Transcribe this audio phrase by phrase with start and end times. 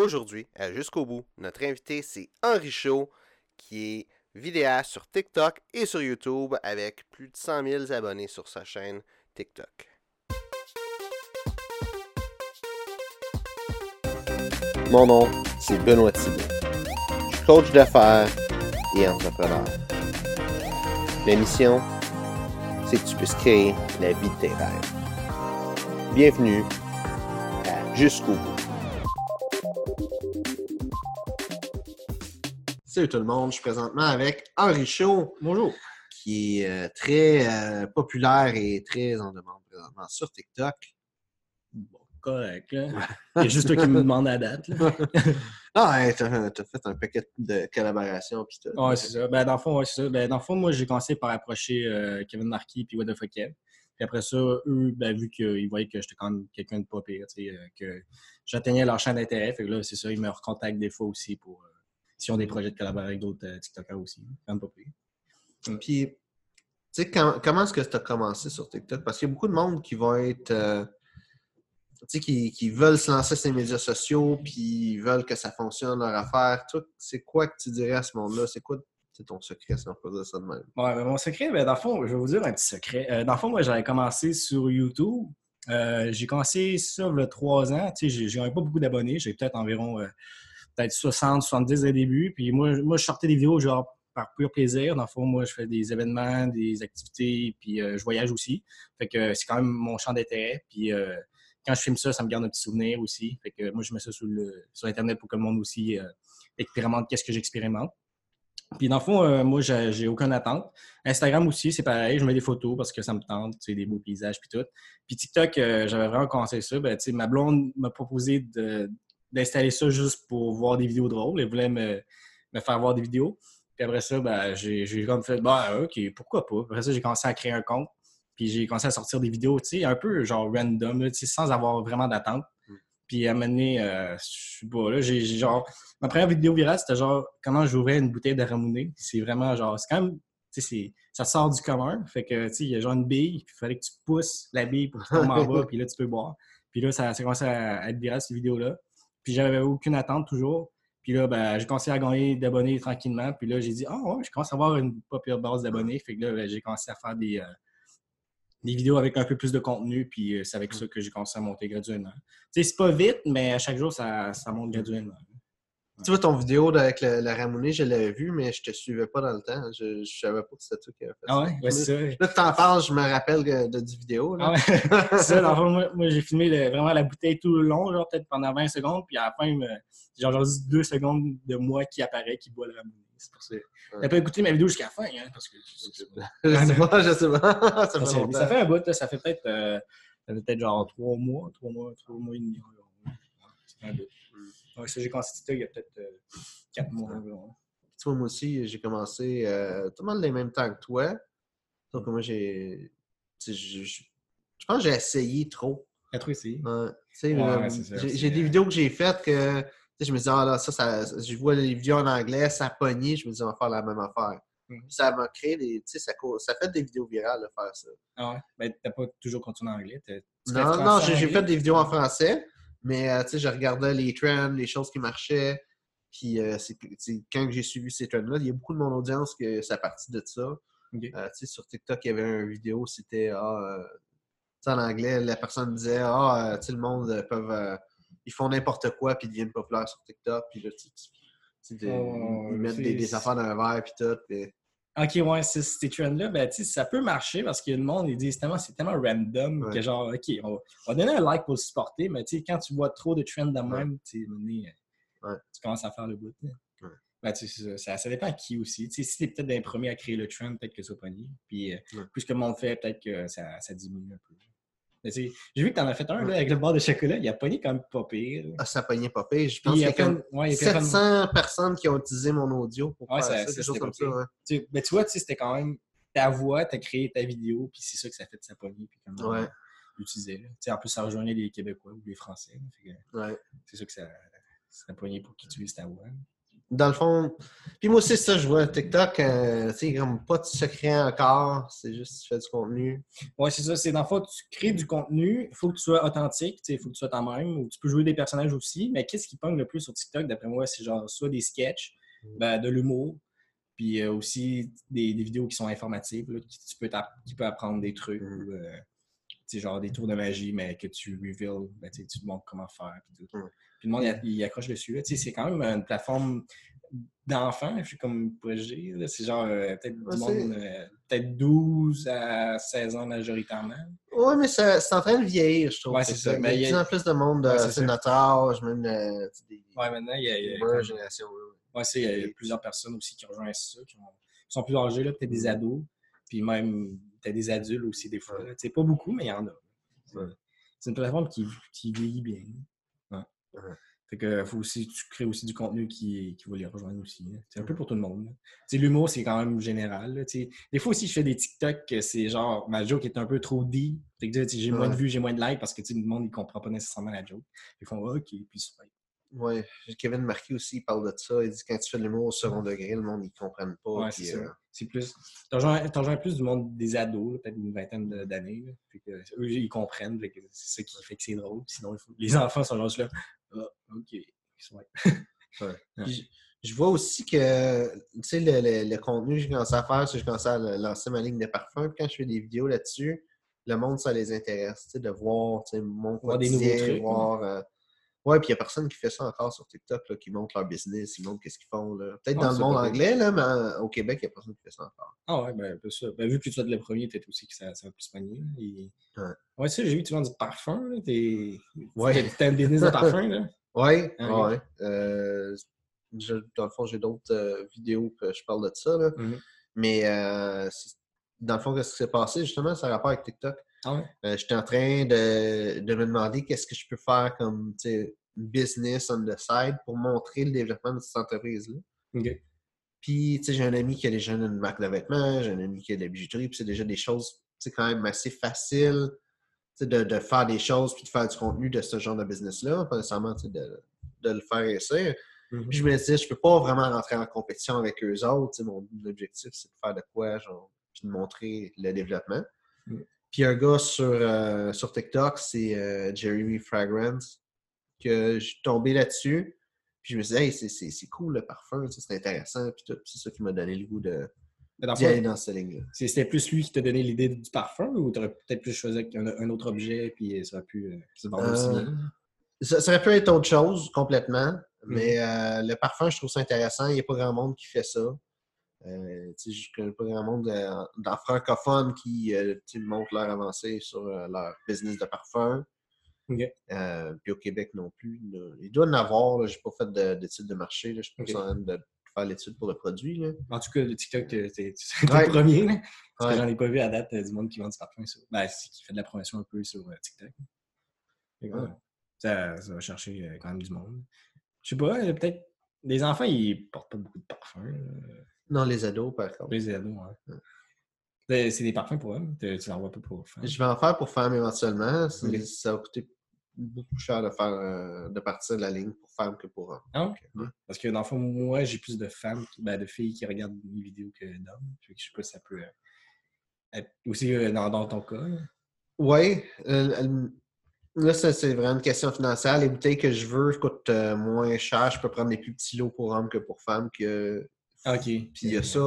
[0.00, 3.10] aujourd'hui, à Jusqu'au bout, notre invité, c'est Henri Chaud,
[3.56, 8.48] qui est vidéaste sur TikTok et sur YouTube avec plus de 100 000 abonnés sur
[8.48, 9.02] sa chaîne
[9.34, 9.88] TikTok.
[14.90, 16.38] Mon nom, c'est Benoît Thibault.
[17.30, 18.28] Je suis coach d'affaires
[18.96, 19.64] et entrepreneur.
[21.26, 21.80] La mission,
[22.88, 26.14] c'est que tu puisses créer la vie de tes rêves.
[26.14, 26.64] Bienvenue
[27.66, 28.59] à Jusqu'au bout.
[32.92, 35.36] Salut tout le monde, je suis présentement avec Henri Chaud.
[35.40, 35.72] Bonjour.
[36.10, 40.74] Qui est euh, très euh, populaire et très en demande présentement sur TikTok.
[41.72, 42.72] Bon, correct.
[42.72, 42.88] Là.
[43.36, 44.66] Il y a juste toi qui me demande la date.
[44.66, 44.92] Là.
[45.76, 48.44] ah, ouais, t'as, as fait un paquet de collaborations.
[48.44, 48.76] Puis tout.
[48.76, 49.28] Ouais, c'est ça.
[49.28, 50.08] Ben, dans le fond, ouais, c'est ça.
[50.08, 53.16] Ben, dans le fond, moi, j'ai commencé par approcher euh, Kevin Marquis puis What the
[53.16, 53.54] fuck Kev.
[53.94, 57.02] Puis après ça, eux, ben, vu qu'ils voyaient que j'étais quand même quelqu'un de pas
[57.02, 57.24] pire,
[57.78, 58.02] que
[58.44, 61.36] j'atteignais leur champ d'intérêt, fait que là, c'est ça, ils me recontactent des fois aussi
[61.36, 61.69] pour
[62.20, 64.20] euh, s'ils ont des projets de collaborer avec d'autres euh, TikTokers aussi.
[64.46, 64.92] Quand même pas pire.
[65.80, 66.14] Puis, tu
[66.92, 69.04] sais, quand- comment est-ce que tu as commencé sur TikTok?
[69.04, 70.50] Parce qu'il y a beaucoup de monde qui vont être.
[70.50, 70.84] euh,
[72.02, 75.34] tu sais, qui, qui veulent se lancer sur les médias sociaux, puis ils veulent que
[75.34, 76.64] ça fonctionne leur affaire.
[76.96, 78.46] C'est quoi que tu dirais à ce monde-là?
[78.46, 78.78] C'est quoi
[79.12, 80.62] c'est ton secret, si on peut dire ça de même?
[80.76, 83.06] Ouais, ben, mon secret, ben, dans le fond, je vais vous dire un petit secret.
[83.10, 85.26] Euh, dans le fond, moi, j'avais commencé sur YouTube.
[85.68, 87.92] Euh, j'ai commencé ça il y a trois ans.
[87.92, 89.18] Tu sais, j'ai- j'avais pas beaucoup d'abonnés.
[89.18, 90.08] J'ai peut-être environ euh,
[90.76, 92.32] peut-être 60, 70 au début.
[92.34, 94.94] Puis moi, moi, je sortais des vidéos genre par pur plaisir.
[94.96, 98.62] Dans le fond, moi, je fais des événements, des activités, puis euh, je voyage aussi.
[98.98, 100.64] Fait que euh, c'est quand même mon champ d'intérêt.
[100.68, 101.16] Puis euh,
[101.66, 103.38] quand je filme ça, ça me garde un petit souvenir aussi.
[103.42, 104.26] Fait que moi, je mets ça sur,
[104.84, 105.98] Internet pour que le monde aussi
[106.56, 107.90] expérimente qu'est-ce que j'expérimente.
[108.78, 110.72] Puis dans le fond, moi, j'ai aucune attente.
[111.04, 112.18] Instagram aussi, c'est pareil.
[112.18, 114.48] Je mets des photos parce que ça me tente, tu sais, des beaux paysages puis
[114.48, 114.64] tout.
[115.06, 116.80] Puis TikTok, j'avais vraiment commencé ça.
[116.80, 118.90] Ben, tu sais, ma blonde m'a proposé de-
[119.32, 121.40] d'installer ça juste pour voir des vidéos drôles.
[121.40, 122.02] Elle voulait me,
[122.52, 123.38] me faire voir des vidéos.
[123.76, 126.60] Puis après ça, ben, j'ai j'ai comme fait, bah, OK, pourquoi pas.
[126.62, 127.88] Après ça, j'ai commencé à créer un compte.
[128.36, 131.18] Puis j'ai commencé à sortir des vidéos, tu sais, un peu genre random, là, tu
[131.18, 132.44] sais, sans avoir vraiment d'attente.
[132.68, 132.74] Mm.
[133.06, 135.68] Puis à un moment donné, euh, je sais pas, là, j'ai genre
[136.00, 138.92] Ma première vidéo virale, c'était genre comment j'ouvrais une bouteille de ramouné.
[138.96, 140.18] C'est vraiment genre, c'est quand même,
[140.52, 142.02] tu ça sort du commun.
[142.06, 143.92] Fait que, tu sais, il y a genre une bille, puis il fallait que tu
[144.06, 146.36] pousses la bille pour qu'il tombe en bas, puis là, tu peux boire.
[146.70, 148.76] Puis là, ça, ça a commencé à être viral, cette vidéo-là.
[149.22, 150.70] Puis j'avais aucune attente toujours.
[151.02, 153.32] Puis là, ben, j'ai commencé à gagner d'abonnés tranquillement.
[153.32, 155.98] Puis là, j'ai dit, ah ouais, je commence à avoir une pas pire base d'abonnés.
[155.98, 157.44] Fait que là, ben, j'ai commencé à faire des, euh,
[158.62, 160.08] des vidéos avec un peu plus de contenu.
[160.08, 162.12] Puis euh, c'est avec ça que j'ai commencé à monter graduellement.
[162.52, 165.14] Tu sais, c'est pas vite, mais à chaque jour, ça, ça monte graduellement.
[166.04, 169.06] Tu vois, ton vidéo avec le, le ramouné, je l'avais vu, mais je te suivais
[169.06, 169.70] pas dans le temps.
[169.72, 171.40] Je, je savais pas que c'était toi qui avais fait Ah ça.
[171.42, 172.16] ouais, ouais, c'est ça.
[172.20, 174.36] Là, tu t'en parles, je me rappelle que- de, du vidéo.
[174.36, 174.46] Là.
[174.46, 174.58] Ah ouais.
[175.12, 177.62] c'est ça, dans le fond, moi, moi, j'ai filmé le- vraiment la bouteille tout le
[177.68, 179.50] long, genre peut-être pendant 20 secondes, puis à la fin,
[180.18, 182.94] genre, genre juste deux secondes de moi qui apparaît, qui boit le ramouné.
[183.18, 183.54] C'est pour ça.
[184.00, 187.12] T'as pas écouté ma vidéo jusqu'à la fin, hein, parce que je sais pas, je
[187.12, 187.86] sais pas.
[187.90, 188.32] ça fait longtemps.
[188.38, 189.78] ça fait un bout, là, ça fait peut-être euh,
[190.26, 192.58] ça fait peut-être genre trois mois, trois mois, trois mois et demi.
[193.82, 194.06] environ.
[194.76, 196.18] Ouais, ça ça, j'ai commencé TikTok il y a peut-être euh,
[196.72, 197.54] quatre mois environ.
[197.98, 201.14] Tu vois, moi aussi, j'ai commencé euh, tout le monde les mêmes temps que toi.
[201.92, 202.92] Donc, moi, j'ai.
[203.46, 203.82] Je je-
[204.58, 205.86] je pense que j'ai essayé trop.
[206.12, 206.60] T'as trop essayé?
[206.64, 207.28] Euh, ça,
[208.08, 209.66] j'ai des vidéos que j'ai faites que tu
[209.98, 212.70] sais, je me dis, ah là, ça, ça, je vois les vidéos en anglais, ça
[212.70, 214.40] pogné, je me dis, on va faire la même affaire.
[214.68, 214.84] Mhm.
[214.88, 215.80] Ça m'a créé des.
[215.80, 217.88] Tu sais, ça, ça fait des vidéos virales de faire ça.
[218.16, 218.40] Ah ouais?
[218.58, 220.02] Ben, t'as pas toujours continué en anglais?
[220.46, 222.46] Non, non, j'ai fait des vidéos en français,
[222.82, 225.60] mais euh, tu sais, je regardais les trends, les choses qui marchaient.
[226.12, 226.76] Puis euh, c'est
[227.32, 230.10] quand j'ai suivi ces trends-là, il y a beaucoup de mon audience que ça partit
[230.10, 230.42] de ça.
[231.14, 233.84] Euh, tu sais, sur TikTok, il y avait une vidéo, c'était ah,
[234.66, 237.50] en anglais, la personne disait Ah, tu sais, le monde peuvent.
[237.50, 237.76] euh,
[238.26, 240.44] ils font n'importe quoi puis ils deviennent populaires sur TikTok.
[240.50, 241.08] Puis là, tu tu-
[241.62, 244.34] tu Oh, ils mettent des, des affaires dans un verre puis tout.
[244.98, 248.16] Ok, ouais, c'est- ces trends-là, ben, tu ça peut marcher parce que le monde, ils
[248.16, 249.72] disent tellement, c'est tellement random Ouais.
[249.74, 250.58] que genre, ok, on va,
[250.88, 253.22] on va donner un like pour le supporter, mais tu quand tu vois trop de
[253.22, 254.74] trends de même, tu donné,
[255.22, 255.34] Ouais.
[255.54, 256.34] tu commences à faire le bout.
[257.22, 258.88] Ben, tu ça, ça, ça dépend à qui aussi.
[258.88, 261.28] Tu si t'es peut-être d'un premier à créer le trend, peut-être que ça va pogner.
[261.46, 261.78] Puis, euh,
[262.14, 264.34] plus que le monde fait, peut-être que ça, ça diminue un peu.
[265.02, 267.26] Mais J'ai vu que t'en as fait un là, avec le bar de chocolat, il
[267.28, 268.44] a pogné quand même pas pire.
[268.58, 269.48] Ah, ça pognait pas pire.
[269.48, 270.84] Je pense qu'il y a a comme plein de- ouais, il y a plein de-
[270.84, 273.66] 700 personnes qui ont utilisé mon audio pour Ouais, faire ça- ça, ça, quelque chose
[273.66, 274.08] c'était comme ça.
[274.08, 274.24] ouais.
[274.46, 275.78] Tu, tu vois, tu sais, c'était quand même
[276.12, 278.54] ta voix, tu as créé ta vidéo, puis c'est ça que ça fait de sa
[278.56, 279.48] poignée, puis comment Ouais.
[279.98, 280.38] l'utiliser.
[280.38, 280.48] là.
[280.48, 282.60] Tu sais, En plus, ça rejoignait les Québécois ou les Français.
[283.66, 284.02] C'est ça que ça,
[284.68, 286.06] ça a poigné pour qu'ils utilisent ta voix.
[286.70, 287.36] Dans le fond,
[287.80, 291.70] puis moi aussi, ça, je vois TikTok, euh, tu sais, comme pas de secret encore,
[291.70, 293.02] c'est juste tu fais du contenu.
[293.38, 293.74] Ouais, c'est ça.
[293.76, 296.78] C'est dans le fond, tu crées du contenu, il faut que tu sois authentique, il
[296.78, 298.90] faut que tu sois toi-même, ou tu peux jouer des personnages aussi.
[298.92, 301.96] Mais qu'est-ce qui pogne le plus sur TikTok, d'après moi, c'est genre soit des sketchs,
[302.22, 302.38] Mm.
[302.38, 303.16] ben, de l'humour,
[303.76, 307.34] puis euh, aussi des, des vidéos qui sont informatives, là, qui, tu peux t'app- qui
[307.34, 308.26] peut apprendre des trucs, Mm.
[308.48, 308.76] ou, euh,
[309.28, 312.44] tu sais, genre des tours de magie, mais que tu reveals, ben, tu te montres
[312.44, 313.00] comment faire.
[313.16, 313.38] Puis, tout.
[313.38, 313.50] Mm.
[313.80, 314.94] Puis le monde, il, il accroche dessus.
[314.94, 315.02] là.
[315.02, 316.44] Tu sais, C'est quand même une plateforme
[317.26, 319.08] d'enfants, comme pourrais-je dire.
[319.08, 323.74] C'est genre euh, peut-être du monde, euh, peut-être 12 à 16 ans majoritairement.
[324.12, 325.94] Ouais, mais c'est en train de vieillir, je trouve.
[325.94, 326.36] Ouais, c'est ça.
[326.38, 328.60] Il y a de plus en plus de monde, Ouais, euh, c'est c'est notre âge,
[328.62, 331.26] même euh, des Ouais, maintenant, il y a, il y a- boomers, génération.
[331.74, 334.62] ouais, c'est- il y a plusieurs personnes aussi qui rejoignent ça, qui, ont- qui sont
[334.64, 335.82] plus âgés, là, peut-être des ados,
[336.28, 338.38] puis même peut-être des adultes aussi des fois.
[338.58, 339.52] sais, pas beaucoup, mais il y en a.
[340.80, 342.42] C'est une plateforme qui, qui vieillit bien.
[344.10, 347.22] Fait que faut aussi, tu crées aussi du contenu qui, qui va les rejoindre aussi.
[347.30, 347.38] là.
[347.48, 348.34] C'est un peu pour tout le monde.
[348.66, 350.14] sais, L'humour, c'est quand même général.
[350.14, 350.24] là.
[350.24, 353.64] Des fois aussi, je fais des TikTok c'est genre, ma joke est un peu trop
[353.64, 354.00] deep.
[354.20, 356.70] J'ai moins de vues, j'ai moins de likes parce que le monde, il comprend pas
[356.70, 357.44] nécessairement la joke.
[357.80, 358.74] Ils font OK, puis
[359.32, 359.64] Ouais,
[359.98, 361.42] Kevin Marquis aussi, il parle de ça.
[361.44, 363.90] Il dit quand tu fais de l'humour au second degré, le monde, ils comprennent pas.
[363.92, 364.48] Ouais, c'est euh,
[364.88, 365.14] plus.
[365.50, 368.64] T'en rejoins plus du monde des ados, peut-être une vingtaine d'années.
[369.08, 370.20] eux, ils comprennent.
[370.50, 371.62] C'est ça qui fait que c'est drôle.
[371.68, 373.08] Sinon, faut- les enfants sont juste là.
[373.54, 374.16] Ah, OK.
[375.60, 375.74] Ouais.
[376.06, 376.22] Je,
[376.62, 380.06] je vois aussi que, tu sais, le, le- le contenu que j'ai commencé à faire,
[380.08, 381.88] c'est que je commençais à lancer ma ligne de parfum.
[381.88, 383.24] Puis quand je fais des vidéos là-dessus,
[383.66, 386.68] le monde, ça les intéresse, tu sais, de voir, tu sais, mon Voir des quotidien,
[386.72, 387.42] nouveaux trucs, voir...
[387.42, 387.62] euh,
[388.26, 390.56] Ouais, puis il n'y a personne qui fait ça encore sur TikTok, là, qui montre
[390.58, 391.94] leur business, ils montrent qu'est-ce qu'ils font.
[391.94, 392.16] là.
[392.22, 394.60] Peut-être Ah, dans le monde anglais, là, mais au Québec, il n'y a personne qui
[394.62, 395.16] fait ça encore.
[395.26, 396.06] Ah ouais, ben, un peu ça.
[396.18, 398.02] Ben, vu que tu vas être le premier, peut-être aussi que ça, ça va plus
[398.04, 398.38] se manier.
[398.58, 398.90] Et...
[399.16, 399.24] Ouais.
[399.56, 400.82] Ouais, ça, j'ai vu que tu vends du parfum.
[400.90, 401.00] là.
[401.04, 401.58] T'es...
[401.96, 402.28] Ouais.
[402.36, 403.48] T'as- un business de parfum, là?
[403.74, 404.60] Oui, Ah, ouais.
[404.82, 405.56] Euh,
[406.18, 408.96] je- dans le fond, j'ai d'autres euh, vidéos que je parle de ça.
[408.98, 409.10] Là.
[409.16, 409.38] Mhm.
[409.76, 410.68] Mais euh,
[411.38, 413.56] dans le fond, qu'est-ce qui s'est passé, justement, ça a rapport avec TikTok.
[413.84, 414.04] Ah ouais?
[414.24, 417.74] Euh, J'étais en train de, de me demander qu'est-ce que je peux faire comme
[418.36, 421.78] business on the side pour montrer le développement de cette entreprise-là.
[423.00, 425.60] Puis, tu sais, j'ai un ami qui a déjà une marque de vêtements, j'ai un
[425.60, 428.30] ami qui a de la bijouterie, puis c'est déjà des choses, sais, quand même assez
[428.30, 432.24] sais, de, de faire des choses puis de faire du contenu de ce genre de
[432.24, 433.82] business-là, pas nécessairement, de,
[434.20, 435.14] de le faire réussir.
[435.48, 438.86] Puis je me disais, je peux pas vraiment rentrer en compétition avec eux autres, mon
[439.06, 442.42] objectif, c'est de faire de quoi, genre, puis de montrer le développement.
[442.86, 443.04] Mhm.
[443.32, 447.42] Puis un gars sur, euh, sur TikTok, c'est euh, Jeremy Fragrance,
[448.02, 449.56] que je suis tombé là-dessus.
[450.02, 452.70] Puis je me suis dit, hey, c'est- cool le parfum, c'est intéressant.
[452.72, 454.28] Puis c'est ça qui m'a donné le goût de
[454.94, 455.84] d'y aller dans cette ligne-là.
[455.92, 459.26] C'était plus lui qui t'a donné l'idée du parfum ou t'aurais peut-être plus choisi un,
[459.26, 461.94] un autre objet puis ça aurait pu euh, se vendre aussi bien?
[462.62, 464.52] Ça, ça aurait pu être autre chose complètement,
[464.86, 464.94] Mhm.
[464.94, 466.86] mais euh, le parfum, je trouve ça intéressant.
[466.88, 468.00] Il n'y a pas grand monde qui fait ça.
[468.86, 473.28] Euh, tu je connais pas grand monde euh, dans francophone qui euh, tu montrent leur
[473.28, 475.64] avancée sur euh, leur business de parfum.
[476.70, 478.20] Euh, puis au Québec non plus.
[478.32, 478.54] là.
[478.60, 479.46] Il doit en avoir.
[479.46, 480.94] Je n'ai pas fait de- d'études de, marché.
[480.94, 481.40] Je suis plus OK.
[481.40, 481.78] en train de
[482.14, 483.16] faire l'étude pour le produit.
[483.18, 483.32] Là.
[483.50, 485.26] En tout cas, le TikTok, t'es Ouais.
[485.26, 485.66] le premier.
[485.66, 485.74] là.
[486.18, 486.36] Parce Ouais.
[486.38, 488.20] que j'en ai pas vu à date euh, du monde qui vend du parfum sur.
[488.30, 490.30] Ben, qui fait de la promotion un peu sur TikTok.
[491.42, 491.68] Ouais.
[492.18, 494.02] Ça, ça va chercher quand même du monde.
[494.62, 495.42] Je sais pas, peut-être.
[495.82, 497.74] Les enfants, ils portent pas beaucoup de parfums.
[498.50, 499.52] Non, les ados, par contre.
[499.52, 500.36] Les ados, ouais.
[501.28, 502.26] C'est c'est des parfums pour eux.
[502.40, 503.46] Tu tu l'envoies pas pour femmes.
[503.46, 505.08] Je vais en faire pour femmes éventuellement.
[505.08, 506.08] Ça va coûter
[506.56, 509.70] beaucoup plus cher de faire euh, de partir de la ligne pour femmes que pour
[509.70, 509.80] hommes.
[509.92, 510.18] Ah, ok.
[510.34, 510.46] Ouais.
[510.66, 513.56] Parce que dans le fond, moi, j'ai plus de femmes, ben, de filles qui regardent
[513.64, 514.74] mes vidéos que d'hommes.
[514.80, 515.66] Je sais pas si ça peut euh,
[516.72, 518.26] être aussi euh, dans, dans ton cas.
[518.98, 519.44] Oui.
[519.64, 522.58] là, c'est vraiment une question financière.
[522.58, 524.90] Les bouteilles que je veux coûtent moins cher.
[524.90, 526.90] Je peux prendre des plus petits lots pour hommes que pour femmes.
[526.98, 527.48] Que...
[527.84, 528.02] Ah, OK.
[528.04, 528.80] Puis il y a ça.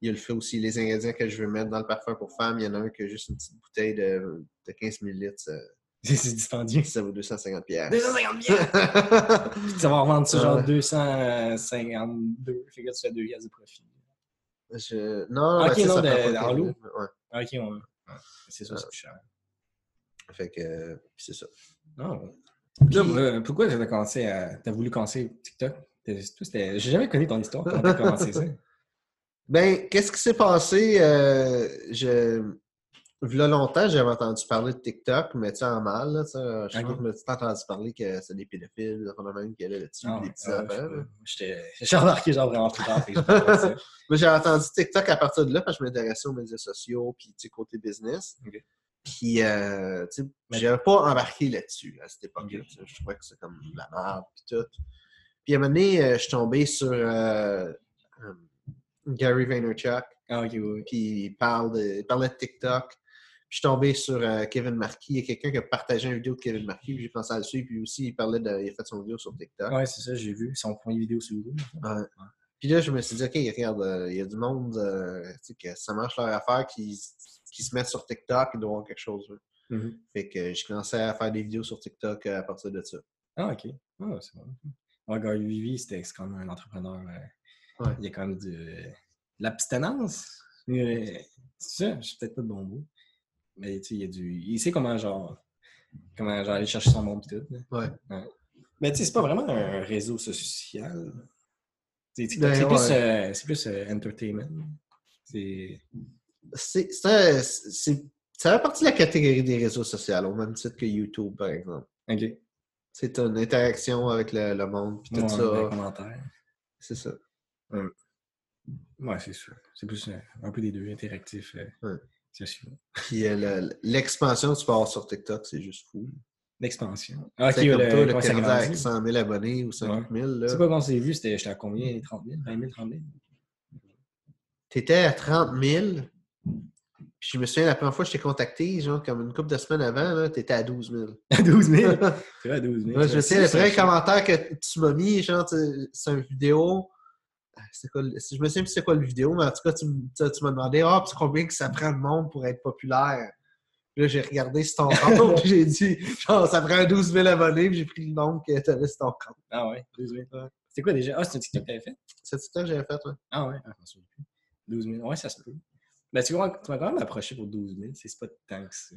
[0.00, 2.14] Il y a le fait aussi, les ingrédients que je veux mettre dans le parfum
[2.14, 2.58] pour femmes.
[2.60, 5.34] Il y en a un qui a juste une petite bouteille de, de 15 ml.
[5.36, 5.52] Ça,
[6.04, 6.84] C'est dispendieux.
[6.84, 7.90] ça vaut 250 pièces.
[7.90, 10.62] 250 Puis tu vas revendre ça genre Ouais.
[10.62, 12.64] 252.
[12.72, 13.84] Fait que tu fais 2 piastres de profit.
[14.70, 15.26] Je...
[15.32, 16.66] Non, Ok, ben, non, ça de- prend pas dans le- l'eau?
[16.66, 17.06] Ouais.
[17.32, 17.58] Ah, OK, ouais.
[17.60, 18.14] Ouais.
[18.48, 19.14] C'est ça, c'est plus cher.
[20.32, 21.46] Fait que, euh, puis c'est ça.
[21.98, 22.34] Ah, ouais.
[22.92, 24.54] Là, euh, pourquoi tu as commencé à.
[24.56, 25.74] T'as voulu commencer TikTok?
[26.16, 27.64] J'ai jamais connu ton histoire.
[27.64, 28.42] Comment t'as commencé ça?
[29.48, 30.98] Ben, qu'est-ce qui s'est passé?
[31.00, 32.52] Euh, je...
[33.22, 36.12] V'là longtemps, j'avais entendu parler de TikTok, mais tu sais, en mal.
[36.12, 36.22] Là,
[36.70, 36.84] je Ok.
[36.84, 39.56] crois que je me suis entendu parler que c'est des pédophiles, des affaires de même
[39.56, 40.88] qui allaient là-dessus, Ah, des petits Ah, enfants.
[41.24, 43.02] J'étais- J'ai remarqué genre vraiment tard.
[43.06, 46.58] fait que j'ai entendu TikTok à partir de là, parce que je m'intéressais aux médias
[46.58, 48.36] sociaux, puis tu côté business.
[49.02, 52.60] Puis, euh, tu sais, Mais- j'avais pas embarqué là-dessus à cette époque-là.
[52.84, 54.66] Je trouvais que c'est comme de la merde, puis tout.
[55.48, 57.72] Puis à un moment donné, euh, je suis tombé sur euh,
[58.22, 58.34] euh,
[59.06, 60.04] Gary Vaynerchuk.
[60.28, 60.58] Ah, oui.
[60.58, 60.82] oui.
[60.86, 62.90] Puis il, parle de, il parlait de TikTok.
[62.90, 62.98] Puis
[63.48, 65.14] je suis tombé sur euh, Kevin Marquis.
[65.14, 66.92] Il y a quelqu'un qui a partagé une vidéo de Kevin Marquis.
[66.92, 67.66] Puis j'ai pensé à le suivre.
[67.66, 68.60] Puis aussi, il parlait de.
[68.60, 69.72] Il a fait son vidéo sur TikTok.
[69.72, 70.54] Ouais, c'est ça, j'ai vu.
[70.54, 71.58] Son premier vidéo sur YouTube.
[71.82, 72.04] Ouais.
[72.60, 75.22] Puis là, je me suis dit, OK, regarde, euh, il y a du monde euh,
[75.32, 77.00] tu sais, que ça marche leur affaire qui,
[77.50, 79.24] qui se mettent sur TikTok, il doit y avoir quelque chose.
[79.30, 79.36] là.
[79.70, 79.98] Mhm.
[80.12, 82.98] Fait que j'ai commencé à faire des vidéos sur TikTok à partir de ça.
[83.34, 83.68] Ah, ok.
[84.02, 84.44] Ah, c'est bon.
[85.08, 87.00] Ouais, Gary Vivi, c'était c'est quand même un entrepreneur.
[87.00, 87.92] euh, Ouais.
[87.98, 88.82] Il y a quand même de
[89.38, 90.42] l'abstinence.
[90.68, 91.06] Euh,
[91.58, 92.84] C'est ça, je suis peut-être pas de bon mot.
[93.56, 94.32] Mais tu sais, il y a du.
[94.40, 95.42] Il sait comment genre.
[96.16, 97.46] Comment genre aller chercher son monde et tout.
[97.70, 97.86] Ouais.
[98.80, 101.12] Mais tu sais, c'est pas vraiment un réseau social.
[102.16, 104.68] Ben, TikTok, C'est plus, euh, plus euh, entertainment.
[105.24, 105.80] C'est-
[106.54, 111.48] ça fait partie de la catégorie des réseaux sociaux, au même titre que YouTube, par
[111.48, 111.86] exemple.
[112.08, 112.22] Ok.
[112.92, 115.70] C'est une interaction avec le, le monde, puis tout Ouais, ça.
[116.80, 117.10] C'est ça.
[118.98, 119.54] Ouais, c'est sûr.
[119.74, 120.10] C'est plus
[120.42, 121.54] un peu des deux, interactifs.
[121.84, 121.96] euh,
[122.32, 122.70] sociaux.
[122.92, 126.08] Puis euh, le- l'expansion que tu peux avoir sur TikTok, c'est juste fou.
[126.60, 127.30] L'expansion.
[127.36, 128.80] Ah, ok, C'est comme le, toi, le Canada avec grandit.
[128.80, 130.48] 100 000 abonnés ou 50 000, là.
[130.48, 131.14] C'est quoi quand c'est vu?
[131.14, 132.00] C'était j'étais à combien?
[132.00, 132.40] 30 000?
[132.44, 133.00] 20 000, 30 000?
[134.68, 135.86] T'étais à 30 000.
[137.20, 139.48] Puis je me souviens, la première fois que je t'ai contacté, genre comme une couple
[139.50, 141.06] de semaines avant, là, t'étais à 12 000.
[141.30, 141.92] À 12 000?
[142.42, 142.96] C'est vrai, à 12 000.
[142.98, 145.56] Ouais, je me C'est souviens, le premier commentaire que tu m'as mis, genre, tu-
[145.92, 146.88] c'est une vidéo.
[147.56, 148.08] Ah, c'est quoi Je
[148.40, 149.84] me souviens plus c'est quoi le vidéo, mais en tout cas, tu,
[150.16, 153.32] tu- tu m'as demandé Ah, puis combien que ça prend de monde pour être populaire.
[153.96, 154.88] Puis là, j'ai regardé sur ton
[155.34, 158.44] compte, puis j'ai dit genre, ça prend 12 000 abonnés, puis j'ai pris le nombre
[158.46, 159.36] que tu avais sur ton compte.
[159.50, 160.24] Ah ouais, 12 000.
[160.68, 161.16] C'était quoi déjà?
[161.18, 161.96] Ah, c'est un TikTok que t'avais fait?
[162.22, 163.12] C'est ça que j'avais fait, ouais.
[163.32, 164.24] Ah ouais, ah, je m'en souviens plus.
[164.68, 165.08] 12 000.
[165.08, 165.50] Ouais, ça se peut.
[166.12, 167.92] Ben, tu m'as quand même approché pour 12 000.
[167.94, 168.96] C'est pas tant que ça.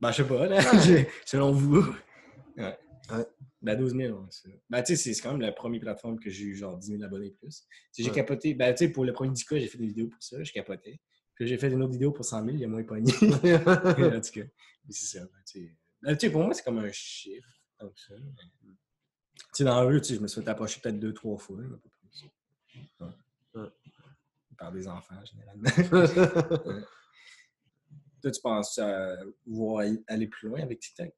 [0.00, 0.60] Ben, je sais pas, là.
[0.86, 1.82] J'ai- Selon vous.
[2.56, 2.78] Ouais.
[3.10, 3.26] Ouais.
[3.62, 6.28] Ben, 12 000, ouais, c'est Ben, tu sais, c'est- quand même la première plateforme que
[6.30, 7.64] j'ai eu genre 10 000 abonnés plus.
[7.96, 8.14] J'ai Ouais.
[8.14, 8.54] capoté.
[8.54, 10.42] Ben, tu sais, pour le premier 10K, j'ai fait des vidéos pour ça.
[10.42, 11.00] Je capotais.
[11.34, 13.10] Puis j'ai fait une autre vidéo pour 100 000, il y a moins pogné.
[13.12, 14.42] en tout cas,
[14.84, 15.24] mais c'est ça.
[15.24, 15.76] ben, tu sais.
[16.02, 17.48] Ben, tu sais, pour moi, c'est comme un chiffre.
[17.80, 18.14] Ça.
[18.14, 18.70] mais-
[19.36, 21.38] Tu sais, dans la rue, tu sais, je me suis fait approcher peut-être deux, trois
[21.38, 21.56] fois.
[21.58, 22.24] mais pas plus.
[23.00, 23.06] Ouais.
[23.54, 23.68] Ouais.
[24.58, 25.70] Par des enfants, généralement.
[28.22, 28.80] Toi, tu penses
[29.46, 31.10] voir aller plus loin avec TikTok?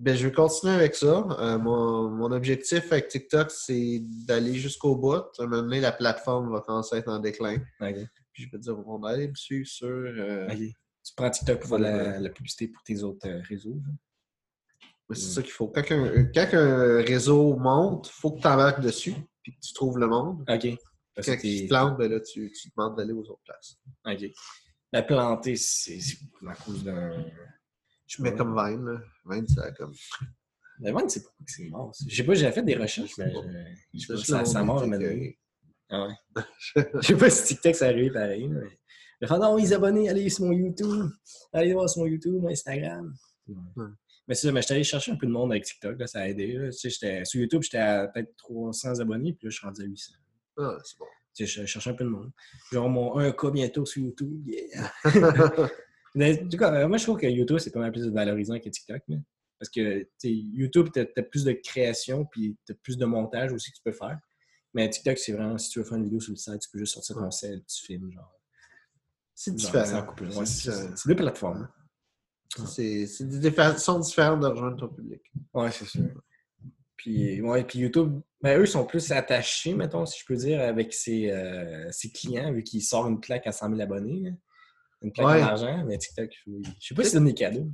[0.00, 1.26] Ben, je vais continuer avec ça.
[1.38, 5.12] Euh, mon, mon objectif avec TikTok, c'est d'aller jusqu'au bout.
[5.38, 7.58] À un moment donné, la plateforme va commencer à être en déclin.
[8.32, 9.88] Puis je vais dire, on va aller me suivre sur.
[9.88, 10.48] euh.
[10.48, 13.78] Tu prends TikTok pour la, la publicité pour tes autres euh, réseaux?
[15.10, 15.68] c'est ça qu'il faut.
[15.68, 19.74] Quand un, quand un réseau monte, il faut que tu embarques dessus puis que tu
[19.74, 20.44] trouves le monde.
[20.48, 20.66] OK.
[21.26, 23.76] Quand il t'es- se plante, ben là, tu, tu demandes d'aller aux autres places.
[24.06, 24.30] OK.
[24.92, 25.98] La planter, c'est
[26.48, 27.24] à cause d'un.
[28.06, 29.00] Je mets comme Vine, là.
[29.26, 29.92] Vine, ça comme.
[30.80, 31.92] La vente, c'est pas que c'est mort.
[32.08, 34.60] Je sais pas, j'ai fait des recherches, mais je- je sais pas, ça.
[35.90, 36.14] Ah ouais.
[37.02, 38.60] Je sais pas si TikTok ça arrivé pareil, mais.
[39.20, 41.10] Je fais non, les abonnés, allez sur mon YouTube.
[41.52, 43.12] Allez voir sur mon YouTube, mon Instagram.
[43.48, 43.84] Ouais.
[44.26, 46.20] Mais c'est ça, mais j'étais allé chercher un peu de monde avec TikTok, là, ça
[46.20, 46.52] a aidé.
[46.54, 46.66] là.
[46.70, 49.82] Tu sais, j'étais- sur YouTube, j'étais à peut-être 300 abonnés, puis là, je suis rendu
[49.82, 50.14] à 800.
[50.60, 51.06] Ah, c'est bon.
[51.34, 52.30] Tu sais, je cherchais un peu de monde.
[52.72, 54.92] Genre mon 1K bientôt sur YouTube, yeah!
[56.14, 58.58] Mais, en tout cas, euh, moi, je trouve que YouTube, c'est pas mal plus valorisant
[58.58, 59.02] que TikTok.
[59.58, 63.70] Parce que YouTube, tu as, plus de création puis tu as plus de montage aussi
[63.70, 64.18] que tu peux faire.
[64.74, 66.78] Mais TikTok, c'est vraiment, si tu veux faire une vidéo sur le site, tu peux
[66.78, 68.10] juste sortir ton sel, tu filmes.
[68.10, 68.40] Genre,
[69.34, 70.14] C'est différent.
[70.18, 71.68] Ouais, C'est deux plateformes.
[72.66, 75.22] C'est c'est des façons différentes de rejoindre ton public.
[75.54, 76.08] Ouais, c'est sûr.
[77.02, 80.92] Puis, ouais, puis YouTube, ben, eux sont plus attachés, mettons, si je peux dire, avec
[80.92, 84.20] ses, euh, ses clients, vu qu'ils sortent une plaque à 100 000 abonnés.
[84.20, 84.30] là.
[85.02, 85.42] Une plaque Ouais.
[85.42, 87.66] en argent, mais TikTok, je je sais pas si c'est des cadeaux.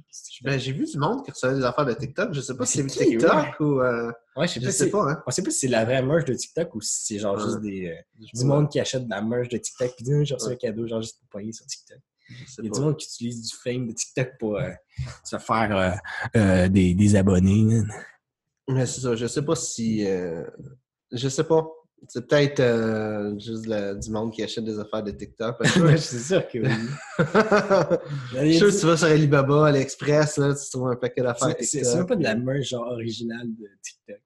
[0.45, 2.33] Ben, j'ai vu du monde qui recevait des affaires de TikTok.
[2.33, 3.81] Je sais pas Mais si c'est TikTok ou.
[3.81, 5.23] euh, Ouais, je sais je pas, sais pas, hein.
[5.27, 7.43] On sait pas si c'est la vraie merch de TikTok ou si c'est genre Ouais.
[7.43, 7.97] juste des, euh,
[8.33, 10.87] du monde qui achète de la merch de TikTok puis dit j'ai reçu un cadeau
[10.87, 11.99] genre juste pour payer sur TikTok.
[12.29, 12.77] Il y a pas.
[12.79, 14.71] du monde qui utilise du fame de TikTok pour euh,
[15.25, 16.01] se faire
[16.71, 17.65] des, des abonnés.
[17.65, 17.93] man.
[18.69, 20.07] Mais c'est ça, je sais pas si.
[20.07, 20.45] euh,
[21.13, 21.67] Je sais pas.
[22.09, 25.57] C'est peut-être euh, juste du monde qui achète des affaires de TikTok.
[25.81, 26.69] Ouais, c'est sûr que oui.
[28.33, 31.57] Je suis sûr que tu vas sur Alibaba, AliExpress, là, tu trouves un paquet d'affaires
[31.57, 31.85] TikTok.
[31.85, 34.21] c'est même pas de la merch genre originale de TikTok.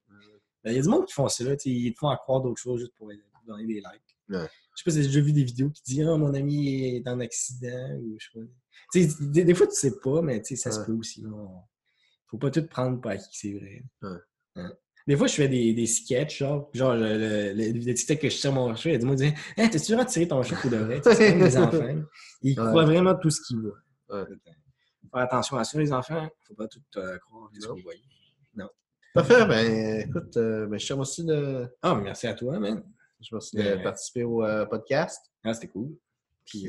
[0.65, 2.41] Ben, Il y a du monde qui font ça, là, ils te font à croire
[2.43, 3.09] d'autres choses juste pour
[3.47, 4.17] donner des likes.
[4.29, 4.49] Ouais.
[4.77, 7.09] Je sais pas si j'ai déjà vu des vidéos qui disent Ah, mon ami est
[7.09, 8.47] en accident ou je sais pas.
[9.33, 11.25] Des, des fois, tu sais pas, mais ça se peut aussi.
[12.31, 13.83] Faut pas tout prendre pour acquis c'est vrai.
[15.07, 18.53] Des fois, je fais des, des sketchs, genre, genre le, le, le, que je tire
[18.53, 19.25] mon chat, il qui dit
[19.57, 21.01] Hey, t'as-tu vraiment tiré ton chat pour de vrai?
[21.01, 22.05] Tu sais, C'est des enfants.
[22.43, 22.67] Ils Ouais.
[22.69, 23.79] croient vraiment tout ce qu'ils voient.
[24.11, 24.25] Ouais.
[25.03, 26.29] Faut faire attention à ça, les enfants.
[26.47, 28.03] Faut pas tout euh, croire ce que vous voyez.
[28.55, 28.69] Non.
[29.15, 32.81] Parfait, ben écoute, euh, ben, je te remercie de, Ah, mais merci à toi, man.
[33.21, 35.21] je te remercie de Ben- participer au euh, podcast.
[35.43, 35.97] Ah, c'était cool.
[36.47, 36.69] Puis,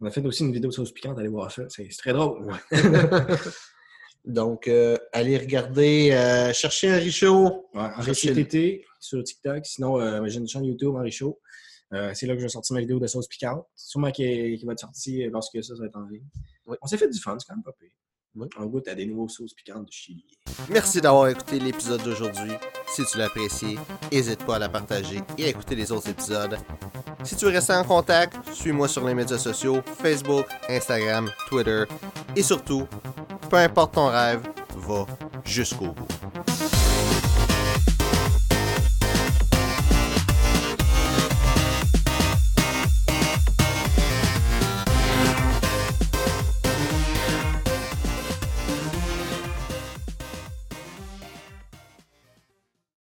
[0.00, 1.64] on a fait aussi une vidéo sauce piquante, allez voir ça.
[1.68, 2.46] C'est c'est très drôle.
[4.24, 7.66] Donc, euh, allez regarder, euh, chercher un Richaud.
[7.74, 9.64] Ouais, Henri Cherchez- TT sur TikTok.
[9.64, 10.94] Sinon, euh, j'ai une chaîne YouTube.
[11.92, 13.66] Euh, c'est là que je vais sortir ma vidéo de sauce piquante.
[13.74, 16.22] Sûrement qui, qui va être sortie lorsque ça, ça va être en ligne.
[16.66, 16.76] Oui.
[16.82, 17.88] On s'est fait du fun, c'est quand même pas pire.
[18.36, 18.46] Oui.
[18.58, 20.24] On goûte à des nouveaux sauces piquantes de Chili.
[20.70, 22.52] Merci d'avoir écouté l'épisode d'aujourd'hui.
[22.86, 23.76] Si tu l'as apprécié,
[24.12, 26.56] n'hésite pas à la partager et à écouter les autres épisodes.
[27.24, 31.82] Si tu veux rester en contact, suis-moi sur les médias sociaux, Facebook, Instagram, Twitter
[32.36, 32.86] et surtout,
[33.50, 34.42] peu importe ton rêve,
[34.76, 35.06] va
[35.44, 36.09] jusqu'au bout.